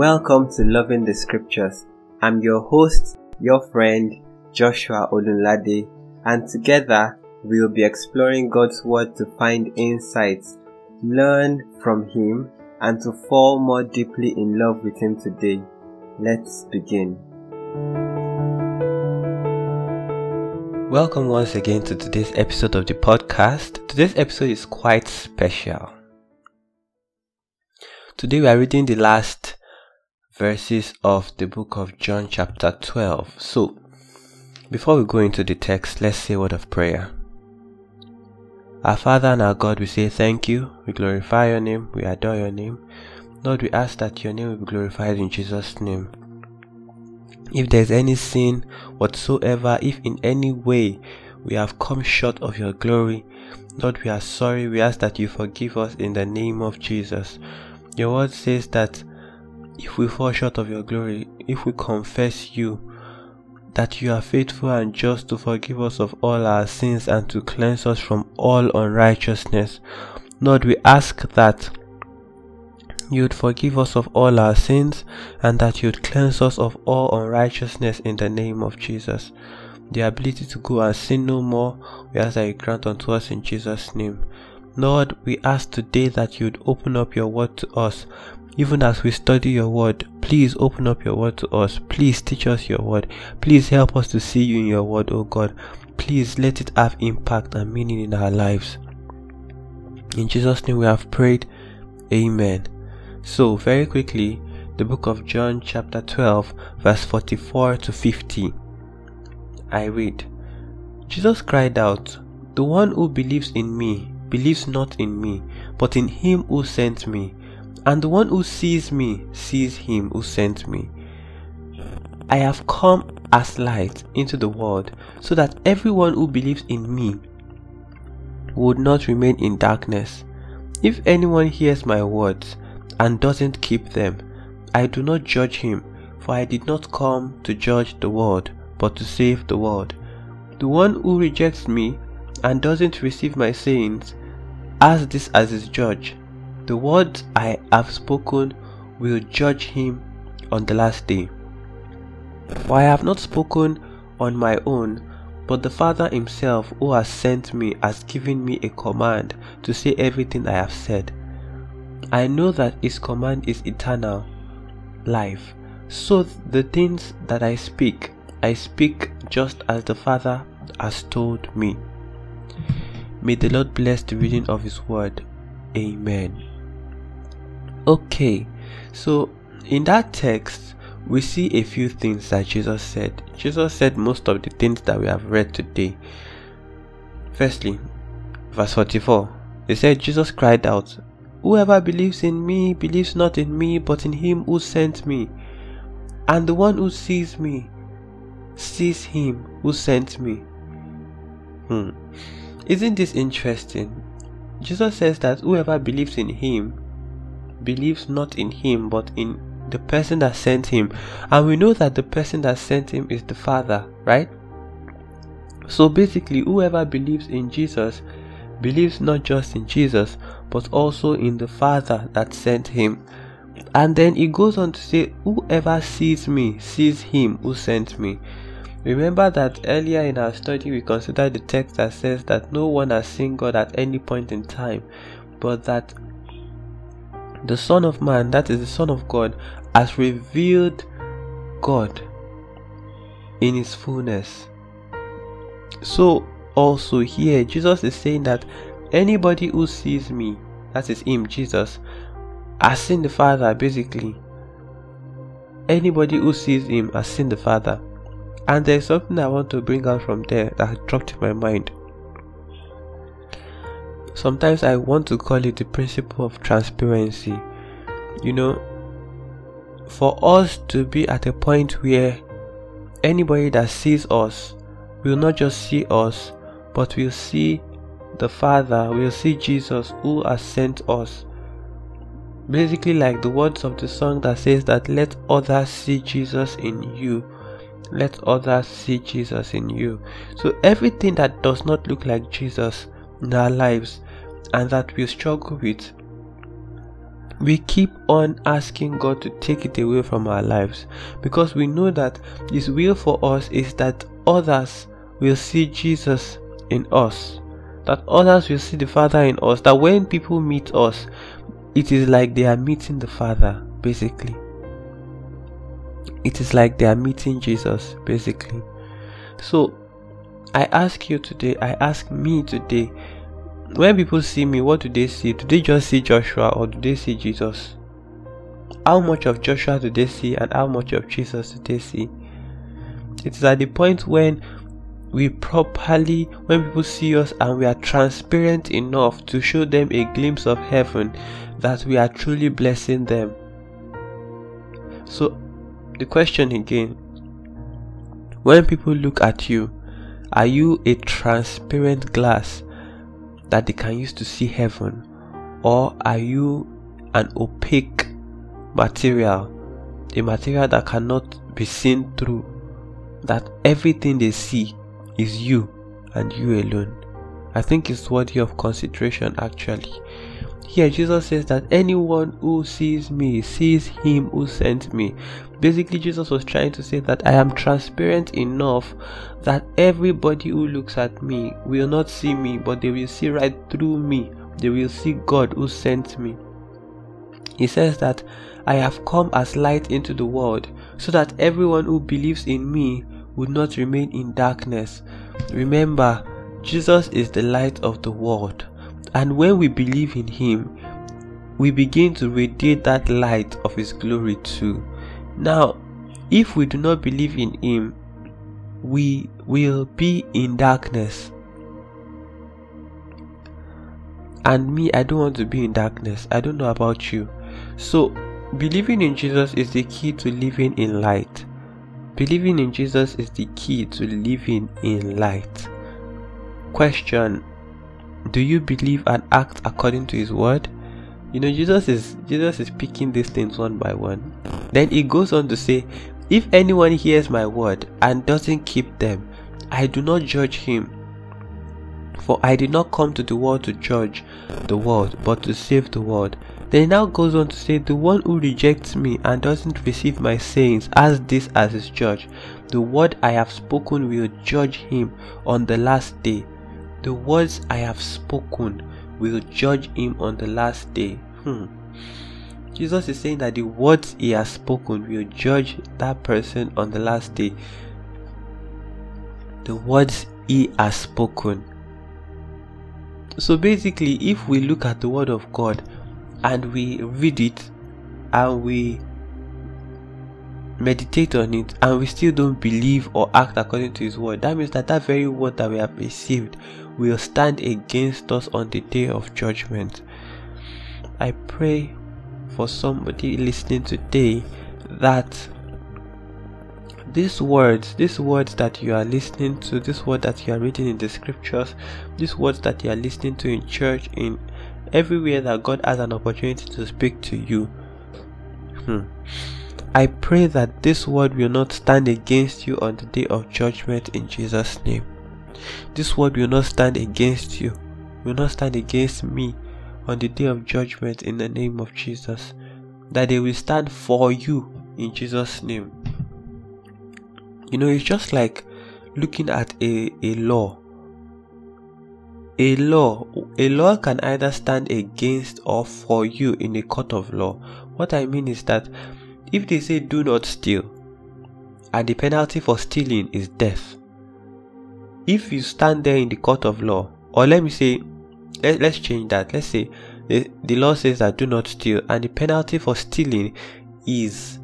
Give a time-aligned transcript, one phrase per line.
[0.00, 1.84] Welcome to Loving the Scriptures.
[2.22, 5.86] I'm your host, your friend, Joshua Olunlade,
[6.24, 10.56] and together we'll be exploring God's Word to find insights,
[11.02, 12.50] learn from Him,
[12.80, 15.60] and to fall more deeply in love with Him today.
[16.18, 17.18] Let's begin.
[20.88, 23.86] Welcome once again to today's episode of the podcast.
[23.86, 25.92] Today's episode is quite special.
[28.16, 29.58] Today we are reading the last
[30.40, 33.38] verses of the book of John, chapter 12.
[33.38, 33.76] So,
[34.70, 37.10] before we go into the text, let's say a word of prayer.
[38.82, 42.36] Our Father and our God, we say thank you, we glorify your name, we adore
[42.36, 42.78] your name.
[43.44, 46.10] Lord, we ask that your name will be glorified in Jesus' name.
[47.52, 48.64] If there's any sin
[48.96, 51.00] whatsoever, if in any way
[51.44, 53.26] we have come short of your glory,
[53.76, 54.68] Lord, we are sorry.
[54.68, 57.38] We ask that you forgive us in the name of Jesus.
[57.94, 59.04] Your word says that
[59.82, 62.78] if we fall short of your glory, if we confess you,
[63.74, 67.40] that you are faithful and just to forgive us of all our sins and to
[67.40, 69.80] cleanse us from all unrighteousness.
[70.40, 71.70] Lord, we ask that
[73.10, 75.04] you would forgive us of all our sins
[75.42, 79.32] and that you would cleanse us of all unrighteousness in the name of Jesus.
[79.92, 81.78] The ability to go and sin no more,
[82.12, 84.24] we ask that you grant unto us in Jesus' name.
[84.76, 88.06] Lord, we ask today that you would open up your word to us
[88.56, 91.80] even as we study your word, please open up your word to us.
[91.88, 93.12] Please teach us your word.
[93.40, 95.54] Please help us to see you in your word, oh God.
[95.96, 98.78] Please let it have impact and meaning in our lives.
[100.16, 101.46] In Jesus' name we have prayed.
[102.12, 102.66] Amen.
[103.22, 104.40] So, very quickly,
[104.76, 108.52] the book of John, chapter 12, verse 44 to 50.
[109.70, 110.24] I read
[111.06, 112.16] Jesus cried out,
[112.54, 115.42] The one who believes in me believes not in me,
[115.76, 117.34] but in him who sent me.
[117.86, 120.90] And the one who sees me sees him who sent me.
[122.28, 127.18] I have come as light into the world so that everyone who believes in me
[128.54, 130.24] would not remain in darkness.
[130.82, 132.56] If anyone hears my words
[132.98, 134.18] and doesn't keep them,
[134.74, 135.84] I do not judge him,
[136.20, 139.94] for I did not come to judge the world, but to save the world.
[140.58, 141.98] The one who rejects me
[142.44, 144.14] and doesn't receive my sayings
[144.80, 146.14] has this as his judge.
[146.66, 148.54] The words I have spoken
[148.98, 150.02] will judge him
[150.52, 151.28] on the last day.
[152.66, 153.78] For I have not spoken
[154.18, 155.02] on my own,
[155.46, 159.94] but the Father himself who has sent me has given me a command to say
[159.94, 161.12] everything I have said.
[162.12, 164.26] I know that his command is eternal
[165.06, 165.54] life.
[165.88, 168.12] So the things that I speak,
[168.42, 170.44] I speak just as the Father
[170.78, 171.76] has told me.
[173.22, 175.24] May the Lord bless the reading of his word.
[175.76, 176.49] Amen.
[177.86, 178.46] Okay,
[178.92, 179.30] so
[179.66, 180.74] in that text,
[181.06, 183.22] we see a few things that Jesus said.
[183.36, 185.96] Jesus said most of the things that we have read today.
[187.32, 187.80] Firstly,
[188.50, 189.28] verse 44,
[189.66, 190.98] he said, Jesus cried out,
[191.42, 195.30] Whoever believes in me believes not in me, but in him who sent me.
[196.28, 197.70] And the one who sees me
[198.56, 200.42] sees him who sent me.
[201.68, 201.90] Hmm.
[202.66, 204.04] Isn't this interesting?
[204.60, 206.79] Jesus says that whoever believes in him
[207.64, 209.40] believes not in him but in
[209.70, 210.92] the person that sent him.
[211.30, 214.28] And we know that the person that sent him is the Father, right?
[215.68, 218.02] So basically, whoever believes in Jesus
[218.60, 220.18] believes not just in Jesus
[220.50, 223.04] but also in the Father that sent him.
[223.74, 228.18] And then he goes on to say, Whoever sees me sees him who sent me.
[228.82, 232.90] Remember that earlier in our study we considered the text that says that no one
[232.90, 234.82] has seen God at any point in time,
[235.38, 235.92] but that
[237.44, 239.36] the Son of Man, that is the Son of God,
[239.74, 240.84] has revealed
[241.60, 242.02] God
[243.40, 244.48] in his fullness.
[245.82, 248.44] So, also here, Jesus is saying that
[248.92, 250.36] anybody who sees me,
[250.72, 251.78] that is him, Jesus,
[252.60, 254.16] has seen the Father basically.
[255.68, 257.80] Anybody who sees him has seen the Father.
[258.48, 261.70] And there's something I want to bring out from there that dropped in my mind.
[264.14, 267.38] Sometimes I want to call it the principle of transparency.
[268.22, 268.62] You know,
[269.88, 272.18] for us to be at a point where
[273.02, 274.54] anybody that sees us
[275.02, 276.32] will not just see us,
[276.74, 277.60] but will see
[278.18, 281.24] the Father, will see Jesus who has sent us.
[282.50, 286.82] Basically, like the words of the song that says that let others see Jesus in
[286.94, 287.24] you.
[287.92, 290.00] Let others see Jesus in you.
[290.36, 292.86] So, everything that does not look like Jesus
[293.22, 294.00] in our lives
[294.54, 295.92] and that we struggle with
[297.40, 300.86] we keep on asking God to take it away from our lives
[301.22, 302.20] because we know that
[302.52, 304.86] His will for us is that others
[305.20, 306.38] will see Jesus
[306.68, 307.40] in us,
[307.86, 311.06] that others will see the Father in us, that when people meet us,
[311.74, 314.34] it is like they are meeting the Father, basically.
[316.24, 318.60] It is like they are meeting Jesus, basically.
[319.40, 319.74] So,
[320.54, 322.90] I ask you today, I ask me today,
[323.76, 325.32] when people see me, what do they see?
[325.32, 327.76] Do they just see Joshua or do they see Jesus?
[328.84, 332.08] How much of Joshua do they see and how much of Jesus do they see?
[333.24, 334.42] It is at the point when
[335.12, 340.04] we properly, when people see us and we are transparent enough to show them a
[340.14, 341.14] glimpse of heaven,
[341.58, 343.34] that we are truly blessing them.
[345.04, 345.38] So,
[345.98, 346.96] the question again
[348.42, 349.70] when people look at you,
[350.32, 352.62] are you a transparent glass
[353.48, 355.06] that they can use to see heaven?
[355.62, 356.66] Or are you
[357.14, 358.06] an opaque
[358.74, 359.50] material,
[360.14, 362.44] a material that cannot be seen through?
[363.24, 364.74] That everything they see
[365.18, 365.68] is you
[366.14, 366.96] and you alone.
[367.54, 369.92] I think it's worthy of consideration actually.
[370.66, 375.14] Here, Jesus says that anyone who sees me sees him who sent me.
[375.60, 378.94] Basically, Jesus was trying to say that I am transparent enough
[379.42, 383.56] that everybody who looks at me will not see me, but they will see right
[383.68, 384.30] through me.
[384.58, 386.36] They will see God who sent me.
[387.56, 388.22] He says that
[388.66, 390.68] I have come as light into the world
[390.98, 393.04] so that everyone who believes in me
[393.36, 395.02] would not remain in darkness.
[395.52, 396.24] Remember,
[396.62, 398.66] Jesus is the light of the world.
[399.14, 400.78] And when we believe in Him,
[401.58, 404.82] we begin to radiate that light of His glory too.
[405.36, 405.76] Now,
[406.30, 407.94] if we do not believe in Him,
[408.82, 411.32] we will be in darkness.
[414.44, 416.26] And me, I don't want to be in darkness.
[416.30, 417.28] I don't know about you.
[417.76, 418.08] So,
[418.56, 421.44] believing in Jesus is the key to living in light.
[422.16, 425.68] Believing in Jesus is the key to living in light.
[426.72, 427.44] Question
[428.32, 430.68] do you believe and act according to his word?
[431.32, 434.32] You know jesus is jesus is picking these things one by one.
[434.72, 435.84] Then he goes on to say
[436.28, 439.28] if anyone hears my word and doesn't keep them
[439.70, 440.90] i do not judge him.
[442.20, 444.24] For i did not come to the world to judge
[444.66, 446.36] the world but to save the world.
[446.70, 450.20] Then he now goes on to say the one who rejects me and doesn't receive
[450.20, 452.28] my sayings as this as his judge.
[452.68, 455.12] The word i have spoken will judge him
[455.46, 456.44] on the last day
[457.02, 458.82] the words I have spoken
[459.18, 461.14] will judge him on the last day.
[461.44, 461.66] Hmm.
[462.74, 466.98] Jesus is saying that the words he has spoken will judge that person on the
[466.98, 467.52] last day.
[469.64, 471.64] The words he has spoken.
[473.38, 475.82] So basically, if we look at the word of God
[476.42, 477.70] and we read it
[478.32, 479.00] and we
[480.78, 484.56] meditate on it and we still don't believe or act according to his word that
[484.56, 486.56] means that that very word that we have received
[487.08, 490.02] will stand against us on the day of judgment.
[491.18, 491.94] I pray
[492.56, 494.42] for somebody listening today
[494.88, 495.48] that
[497.12, 500.86] these words these words that you are listening to this word that you are reading
[500.86, 501.74] in the scriptures
[502.18, 504.38] these words that you are listening to in church in
[504.92, 507.66] everywhere that god has an opportunity to speak to you.
[508.86, 509.02] Hmm.
[509.94, 514.10] I pray that this word will not stand against you on the day of judgment
[514.10, 515.04] in Jesus' name.
[515.94, 517.72] This word will not stand against you,
[518.24, 519.54] will not stand against me
[520.06, 522.54] on the day of judgment in the name of Jesus.
[523.12, 525.90] That they will stand for you in Jesus' name.
[527.70, 528.64] You know, it's just like
[529.16, 530.78] looking at a, a law.
[532.58, 533.26] A law,
[533.58, 537.54] a law can either stand against or for you in a court of law.
[537.96, 538.88] What I mean is that
[539.50, 540.84] if they say do not steal,
[541.92, 543.96] and the penalty for stealing is death,
[545.26, 548.00] if you stand there in the court of law, or let me say,
[548.62, 549.52] let, us change that.
[549.52, 549.90] Let's say
[550.28, 553.56] the, the law says that do not steal, and the penalty for stealing
[554.06, 554.58] is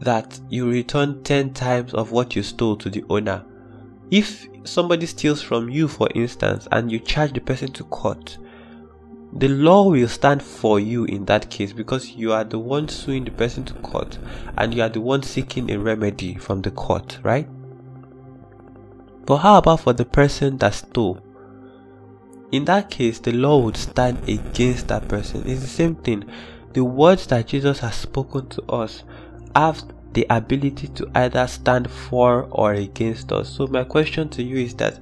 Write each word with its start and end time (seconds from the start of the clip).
that 0.00 0.38
you 0.48 0.68
return 0.70 1.22
10 1.22 1.52
times 1.52 1.94
of 1.94 2.12
what 2.12 2.34
you 2.34 2.42
stole 2.42 2.76
to 2.76 2.90
the 2.90 3.04
owner. 3.10 3.44
If 4.10 4.48
somebody 4.64 5.06
steals 5.06 5.42
from 5.42 5.68
you, 5.68 5.88
for 5.88 6.08
instance, 6.14 6.66
and 6.72 6.90
you 6.90 6.98
charge 6.98 7.32
the 7.32 7.40
person 7.40 7.72
to 7.72 7.84
court, 7.84 8.38
the 9.32 9.48
law 9.48 9.88
will 9.88 10.08
stand 10.08 10.42
for 10.42 10.80
you 10.80 11.04
in 11.04 11.24
that 11.26 11.50
case 11.50 11.72
because 11.72 12.10
you 12.10 12.32
are 12.32 12.42
the 12.42 12.58
one 12.58 12.88
suing 12.88 13.24
the 13.24 13.30
person 13.30 13.64
to 13.64 13.74
court 13.74 14.18
and 14.58 14.74
you 14.74 14.82
are 14.82 14.88
the 14.88 15.00
one 15.00 15.22
seeking 15.22 15.70
a 15.70 15.78
remedy 15.78 16.34
from 16.34 16.62
the 16.62 16.70
court, 16.72 17.20
right? 17.22 17.48
But 19.26 19.38
how 19.38 19.58
about 19.58 19.80
for 19.80 19.92
the 19.92 20.04
person 20.04 20.56
that 20.58 20.74
stole? 20.74 21.20
In 22.52 22.64
that 22.64 22.90
case, 22.90 23.18
the 23.20 23.32
law 23.32 23.58
would 23.58 23.76
stand 23.76 24.28
against 24.28 24.88
that 24.88 25.06
person. 25.08 25.42
It's 25.46 25.60
the 25.60 25.68
same 25.68 25.94
thing. 25.94 26.24
The 26.72 26.84
words 26.84 27.26
that 27.28 27.46
Jesus 27.46 27.78
has 27.80 27.94
spoken 27.94 28.48
to 28.48 28.62
us 28.64 29.04
have 29.54 29.84
the 30.12 30.26
ability 30.30 30.88
to 30.88 31.08
either 31.14 31.46
stand 31.46 31.90
for 31.90 32.48
or 32.50 32.72
against 32.72 33.30
us. 33.30 33.48
So, 33.48 33.66
my 33.66 33.84
question 33.84 34.28
to 34.30 34.42
you 34.42 34.56
is 34.56 34.74
that 34.74 34.98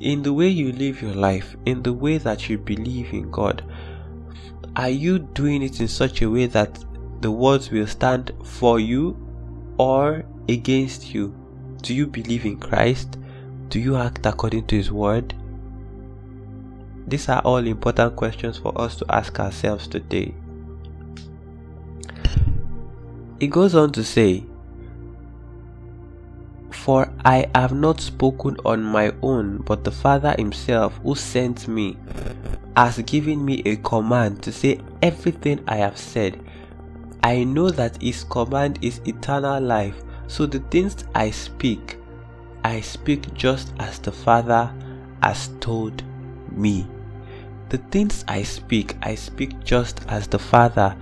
in 0.00 0.22
the 0.22 0.32
way 0.32 0.48
you 0.48 0.72
live 0.72 1.02
your 1.02 1.14
life, 1.14 1.56
in 1.66 1.82
the 1.82 1.92
way 1.92 2.16
that 2.18 2.48
you 2.48 2.56
believe 2.56 3.12
in 3.12 3.30
God, 3.30 3.62
are 4.76 4.88
you 4.88 5.18
doing 5.18 5.62
it 5.62 5.80
in 5.80 5.88
such 5.88 6.22
a 6.22 6.30
way 6.30 6.46
that 6.46 6.82
the 7.20 7.30
words 7.30 7.70
will 7.70 7.86
stand 7.86 8.32
for 8.44 8.80
you 8.80 9.16
or 9.78 10.24
against 10.48 11.12
you? 11.12 11.34
Do 11.82 11.94
you 11.94 12.06
believe 12.06 12.46
in 12.46 12.58
Christ? 12.58 13.18
Do 13.70 13.78
you 13.78 13.96
act 13.96 14.26
according 14.26 14.66
to 14.66 14.76
His 14.76 14.90
word? 14.90 15.32
These 17.06 17.28
are 17.28 17.40
all 17.42 17.64
important 17.64 18.16
questions 18.16 18.58
for 18.58 18.76
us 18.80 18.96
to 18.96 19.06
ask 19.08 19.38
ourselves 19.38 19.86
today. 19.86 20.34
It 23.38 23.46
goes 23.46 23.76
on 23.76 23.92
to 23.92 24.02
say, 24.02 24.44
For 26.72 27.12
I 27.24 27.48
have 27.54 27.72
not 27.72 28.00
spoken 28.00 28.56
on 28.64 28.82
my 28.82 29.14
own, 29.22 29.58
but 29.58 29.84
the 29.84 29.92
Father 29.92 30.34
Himself 30.36 30.98
who 31.04 31.14
sent 31.14 31.68
me 31.68 31.96
has 32.76 32.98
given 32.98 33.44
me 33.44 33.62
a 33.64 33.76
command 33.76 34.42
to 34.42 34.50
say 34.50 34.80
everything 35.00 35.62
I 35.68 35.76
have 35.76 35.96
said. 35.96 36.42
I 37.22 37.44
know 37.44 37.70
that 37.70 38.02
His 38.02 38.24
command 38.24 38.80
is 38.82 39.00
eternal 39.06 39.62
life, 39.62 40.02
so 40.26 40.44
the 40.44 40.58
things 40.58 41.04
I 41.14 41.30
speak, 41.30 41.98
I 42.64 42.80
speak 42.80 43.32
just 43.34 43.72
as 43.78 43.98
the 43.98 44.12
Father 44.12 44.72
has 45.22 45.50
told 45.60 46.02
me. 46.50 46.86
The 47.68 47.78
things 47.78 48.24
I 48.26 48.42
speak, 48.42 48.96
I 49.02 49.14
speak 49.14 49.62
just 49.64 50.00
as 50.08 50.26
the 50.26 50.38
Father 50.38 50.96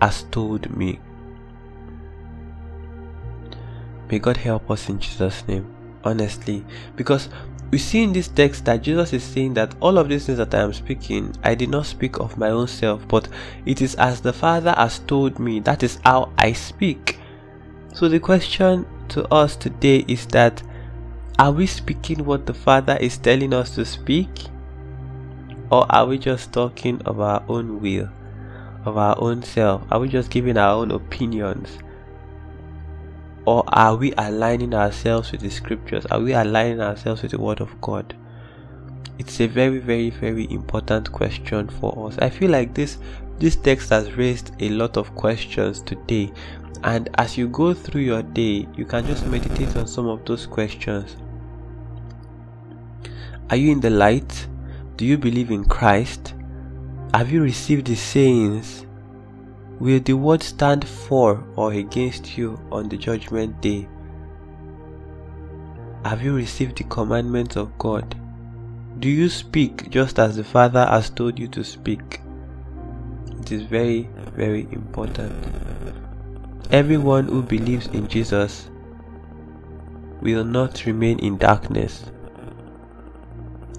has 0.00 0.24
told 0.30 0.68
me. 0.76 1.00
May 4.10 4.18
God 4.18 4.36
help 4.36 4.70
us 4.70 4.88
in 4.88 4.98
Jesus' 4.98 5.46
name, 5.46 5.66
honestly, 6.02 6.64
because 6.96 7.28
we 7.70 7.76
see 7.78 8.02
in 8.02 8.12
this 8.12 8.28
text 8.28 8.64
that 8.64 8.82
Jesus 8.82 9.12
is 9.12 9.22
saying 9.22 9.54
that 9.54 9.74
all 9.80 9.98
of 9.98 10.08
these 10.08 10.24
things 10.24 10.38
that 10.38 10.54
I 10.54 10.62
am 10.62 10.72
speaking, 10.72 11.34
I 11.42 11.54
did 11.54 11.68
not 11.68 11.84
speak 11.86 12.18
of 12.18 12.38
my 12.38 12.48
own 12.48 12.66
self, 12.66 13.06
but 13.06 13.28
it 13.66 13.82
is 13.82 13.94
as 13.96 14.20
the 14.20 14.32
Father 14.32 14.72
has 14.76 15.00
told 15.00 15.38
me, 15.38 15.60
that 15.60 15.82
is 15.82 15.98
how 16.04 16.32
I 16.38 16.52
speak. 16.52 17.18
So 17.92 18.08
the 18.08 18.20
question 18.20 18.86
to 19.10 19.26
us 19.32 19.56
today 19.56 20.04
is 20.08 20.26
that 20.28 20.62
are 21.38 21.52
we 21.52 21.66
speaking 21.66 22.24
what 22.24 22.46
the 22.46 22.54
Father 22.54 22.96
is 23.00 23.16
telling 23.16 23.54
us 23.54 23.74
to 23.76 23.84
speak? 23.84 24.28
Or 25.70 25.86
are 25.94 26.06
we 26.06 26.18
just 26.18 26.52
talking 26.52 27.00
of 27.02 27.20
our 27.20 27.44
own 27.48 27.80
will, 27.80 28.08
of 28.84 28.96
our 28.96 29.16
own 29.20 29.44
self? 29.44 29.82
Are 29.90 30.00
we 30.00 30.08
just 30.08 30.30
giving 30.30 30.56
our 30.56 30.74
own 30.74 30.90
opinions? 30.90 31.78
Or 33.44 33.62
are 33.68 33.94
we 33.94 34.12
aligning 34.18 34.74
ourselves 34.74 35.30
with 35.30 35.42
the 35.42 35.50
scriptures? 35.50 36.06
Are 36.06 36.20
we 36.20 36.32
aligning 36.32 36.80
ourselves 36.80 37.22
with 37.22 37.30
the 37.30 37.40
word 37.40 37.60
of 37.60 37.80
God? 37.80 38.16
It's 39.18 39.40
a 39.40 39.46
very, 39.46 39.78
very, 39.78 40.10
very 40.10 40.50
important 40.50 41.12
question 41.12 41.68
for 41.68 42.08
us. 42.08 42.18
I 42.18 42.30
feel 42.30 42.50
like 42.50 42.74
this 42.74 42.98
this 43.38 43.54
text 43.54 43.90
has 43.90 44.12
raised 44.14 44.50
a 44.58 44.68
lot 44.70 44.96
of 44.96 45.14
questions 45.14 45.82
today. 45.82 46.32
And 46.82 47.08
as 47.18 47.38
you 47.38 47.46
go 47.48 47.72
through 47.74 48.00
your 48.00 48.22
day, 48.22 48.66
you 48.76 48.84
can 48.84 49.06
just 49.06 49.26
meditate 49.26 49.76
on 49.76 49.86
some 49.86 50.08
of 50.08 50.24
those 50.24 50.44
questions. 50.44 51.16
Are 53.50 53.56
you 53.56 53.72
in 53.72 53.80
the 53.80 53.90
light? 53.90 54.46
Do 54.96 55.04
you 55.04 55.16
believe 55.16 55.50
in 55.50 55.64
Christ? 55.64 56.34
Have 57.14 57.32
you 57.32 57.42
received 57.42 57.86
the 57.86 57.94
sayings 57.94 58.84
Will 59.80 60.00
the 60.00 60.14
word 60.14 60.42
stand 60.42 60.88
for 60.88 61.44
or 61.54 61.72
against 61.72 62.36
you 62.36 62.60
on 62.72 62.88
the 62.88 62.96
judgment 62.96 63.60
day? 63.62 63.88
Have 66.04 66.20
you 66.20 66.34
received 66.34 66.78
the 66.78 66.84
commandments 66.84 67.54
of 67.54 67.78
God? 67.78 68.16
Do 68.98 69.08
you 69.08 69.28
speak 69.28 69.88
just 69.88 70.18
as 70.18 70.34
the 70.34 70.42
Father 70.42 70.84
has 70.84 71.10
told 71.10 71.38
you 71.38 71.46
to 71.48 71.62
speak? 71.62 72.20
It 73.40 73.52
is 73.52 73.62
very, 73.62 74.10
very 74.34 74.62
important. 74.72 75.32
Everyone 76.72 77.28
who 77.28 77.42
believes 77.42 77.86
in 77.86 78.08
Jesus 78.08 78.68
will 80.20 80.44
not 80.44 80.86
remain 80.86 81.20
in 81.20 81.38
darkness. 81.38 82.04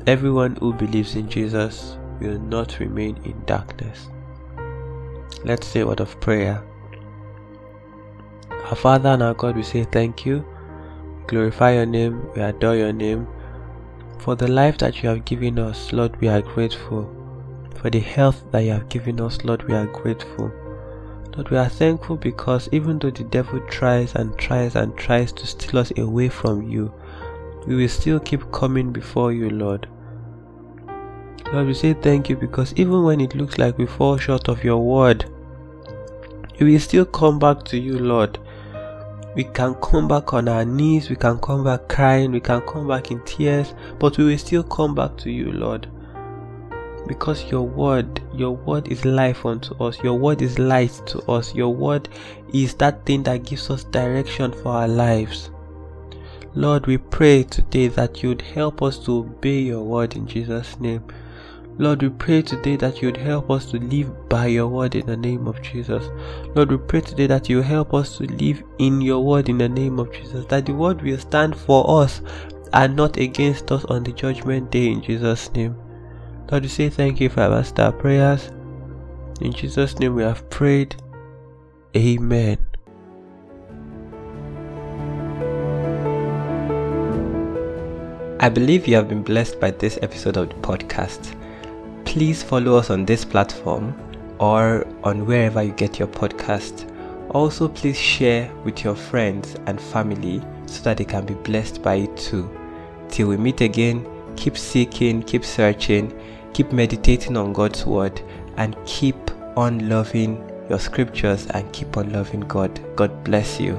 Everyone 0.09 0.55
who 0.55 0.73
believes 0.73 1.15
in 1.15 1.29
Jesus 1.29 1.95
will 2.19 2.39
not 2.39 2.79
remain 2.79 3.17
in 3.25 3.45
darkness. 3.45 4.07
Let's 5.45 5.67
say 5.67 5.81
a 5.81 5.85
word 5.85 5.99
of 5.99 6.19
prayer. 6.19 6.63
Our 8.49 8.75
Father 8.75 9.09
and 9.09 9.21
our 9.21 9.35
God, 9.35 9.55
we 9.55 9.61
say 9.61 9.83
thank 9.83 10.25
you. 10.25 10.43
Glorify 11.27 11.75
your 11.75 11.85
name. 11.85 12.27
We 12.33 12.41
adore 12.41 12.75
your 12.75 12.91
name. 12.91 13.27
For 14.17 14.35
the 14.35 14.47
life 14.47 14.79
that 14.79 15.03
you 15.03 15.09
have 15.09 15.25
given 15.25 15.59
us, 15.59 15.93
Lord, 15.93 16.19
we 16.19 16.27
are 16.27 16.41
grateful. 16.41 17.05
For 17.75 17.91
the 17.91 17.99
health 17.99 18.43
that 18.51 18.61
you 18.61 18.71
have 18.71 18.89
given 18.89 19.21
us, 19.21 19.43
Lord, 19.43 19.61
we 19.67 19.75
are 19.75 19.85
grateful. 19.85 20.51
Lord, 21.35 21.51
we 21.51 21.57
are 21.57 21.69
thankful 21.69 22.15
because 22.15 22.67
even 22.71 22.97
though 22.97 23.11
the 23.11 23.25
devil 23.25 23.59
tries 23.69 24.15
and 24.15 24.35
tries 24.39 24.75
and 24.75 24.97
tries 24.97 25.31
to 25.33 25.45
steal 25.45 25.81
us 25.81 25.91
away 25.99 26.29
from 26.29 26.67
you, 26.67 26.91
we 27.67 27.75
will 27.75 27.89
still 27.89 28.19
keep 28.19 28.51
coming 28.51 28.91
before 28.91 29.31
you, 29.31 29.51
Lord. 29.51 29.87
Lord, 31.51 31.65
we 31.65 31.73
say 31.73 31.93
thank 31.93 32.29
you 32.29 32.35
because 32.35 32.73
even 32.75 33.03
when 33.03 33.19
it 33.19 33.33
looks 33.33 33.57
like 33.57 33.75
we 33.79 33.87
fall 33.87 34.17
short 34.17 34.47
of 34.49 34.63
your 34.63 34.77
word, 34.77 35.25
we 36.59 36.71
will 36.73 36.79
still 36.79 37.05
come 37.05 37.39
back 37.39 37.63
to 37.65 37.77
you, 37.77 37.97
Lord. 37.97 38.37
We 39.35 39.45
can 39.45 39.73
come 39.75 40.07
back 40.07 40.31
on 40.33 40.47
our 40.47 40.63
knees, 40.63 41.09
we 41.09 41.15
can 41.15 41.39
come 41.39 41.63
back 41.63 41.87
crying, 41.87 42.31
we 42.31 42.39
can 42.39 42.61
come 42.61 42.87
back 42.87 43.09
in 43.09 43.19
tears, 43.25 43.73
but 43.97 44.15
we 44.19 44.25
will 44.25 44.37
still 44.37 44.61
come 44.61 44.93
back 44.93 45.17
to 45.17 45.31
you, 45.31 45.51
Lord. 45.51 45.87
Because 47.07 47.43
your 47.49 47.63
word, 47.63 48.21
your 48.31 48.51
word 48.51 48.87
is 48.89 49.03
life 49.03 49.43
unto 49.43 49.73
us, 49.83 49.97
your 50.03 50.19
word 50.19 50.43
is 50.43 50.59
light 50.59 51.01
to 51.07 51.19
us, 51.31 51.55
your 51.55 51.73
word 51.73 52.09
is 52.53 52.75
that 52.75 53.05
thing 53.07 53.23
that 53.23 53.43
gives 53.45 53.71
us 53.71 53.85
direction 53.85 54.51
for 54.51 54.69
our 54.73 54.87
lives. 54.87 55.49
Lord, 56.53 56.85
we 56.85 56.97
pray 56.99 57.41
today 57.41 57.87
that 57.87 58.21
you'd 58.21 58.41
help 58.41 58.83
us 58.83 58.99
to 59.05 59.19
obey 59.19 59.61
your 59.61 59.81
word 59.81 60.15
in 60.15 60.27
Jesus' 60.27 60.79
name. 60.79 61.03
Lord, 61.79 62.03
we 62.03 62.09
pray 62.09 62.41
today 62.41 62.75
that 62.75 63.01
you 63.01 63.07
would 63.07 63.15
help 63.15 63.49
us 63.49 63.71
to 63.71 63.79
live 63.79 64.27
by 64.27 64.47
your 64.47 64.67
word 64.67 64.95
in 64.95 65.05
the 65.05 65.15
name 65.15 65.47
of 65.47 65.61
Jesus. 65.61 66.09
Lord, 66.53 66.71
we 66.71 66.77
pray 66.77 66.99
today 66.99 67.25
that 67.27 67.47
you 67.47 67.61
help 67.61 67.93
us 67.93 68.17
to 68.17 68.25
live 68.25 68.61
in 68.79 68.99
your 68.99 69.23
word 69.23 69.47
in 69.47 69.59
the 69.59 69.69
name 69.69 69.97
of 69.97 70.11
Jesus. 70.11 70.45
That 70.47 70.65
the 70.65 70.73
word 70.73 71.01
will 71.01 71.17
stand 71.17 71.55
for 71.55 72.01
us 72.03 72.21
and 72.73 72.97
not 72.97 73.15
against 73.15 73.71
us 73.71 73.85
on 73.85 74.03
the 74.03 74.11
judgment 74.11 74.71
day 74.71 74.87
in 74.91 75.01
Jesus' 75.01 75.49
name. 75.53 75.77
Lord, 76.51 76.63
we 76.63 76.67
say 76.67 76.89
thank 76.89 77.21
you 77.21 77.29
for 77.29 77.43
our 77.43 77.63
star 77.63 77.93
prayers. 77.93 78.49
In 79.39 79.53
Jesus' 79.53 79.97
name 79.99 80.15
we 80.15 80.23
have 80.23 80.49
prayed. 80.49 80.97
Amen. 81.95 82.57
I 88.41 88.49
believe 88.49 88.85
you 88.85 88.95
have 88.97 89.07
been 89.07 89.23
blessed 89.23 89.61
by 89.61 89.71
this 89.71 89.97
episode 90.01 90.35
of 90.35 90.49
the 90.49 90.55
podcast 90.55 91.38
please 92.09 92.41
follow 92.41 92.75
us 92.75 92.89
on 92.89 93.05
this 93.05 93.23
platform 93.23 93.93
or 94.39 94.87
on 95.03 95.27
wherever 95.27 95.61
you 95.61 95.71
get 95.73 95.99
your 95.99 96.07
podcast. 96.07 96.89
Also, 97.35 97.67
please 97.67 97.95
share 97.95 98.51
with 98.63 98.83
your 98.83 98.95
friends 98.95 99.55
and 99.67 99.79
family 99.79 100.41
so 100.65 100.81
that 100.81 100.97
they 100.97 101.05
can 101.05 101.23
be 101.23 101.35
blessed 101.35 101.83
by 101.83 101.95
it 101.95 102.17
too. 102.17 102.49
Till 103.09 103.27
we 103.27 103.37
meet 103.37 103.61
again, 103.61 104.03
keep 104.35 104.57
seeking, 104.57 105.21
keep 105.21 105.45
searching, 105.45 106.11
keep 106.51 106.71
meditating 106.71 107.37
on 107.37 107.53
God's 107.53 107.85
word, 107.85 108.19
and 108.57 108.75
keep 108.87 109.15
on 109.55 109.87
loving 109.87 110.43
your 110.67 110.79
scriptures 110.79 111.45
and 111.51 111.71
keep 111.73 111.95
on 111.95 112.11
loving 112.11 112.41
God. 112.41 112.81
God 112.95 113.23
bless 113.23 113.59
you. 113.59 113.77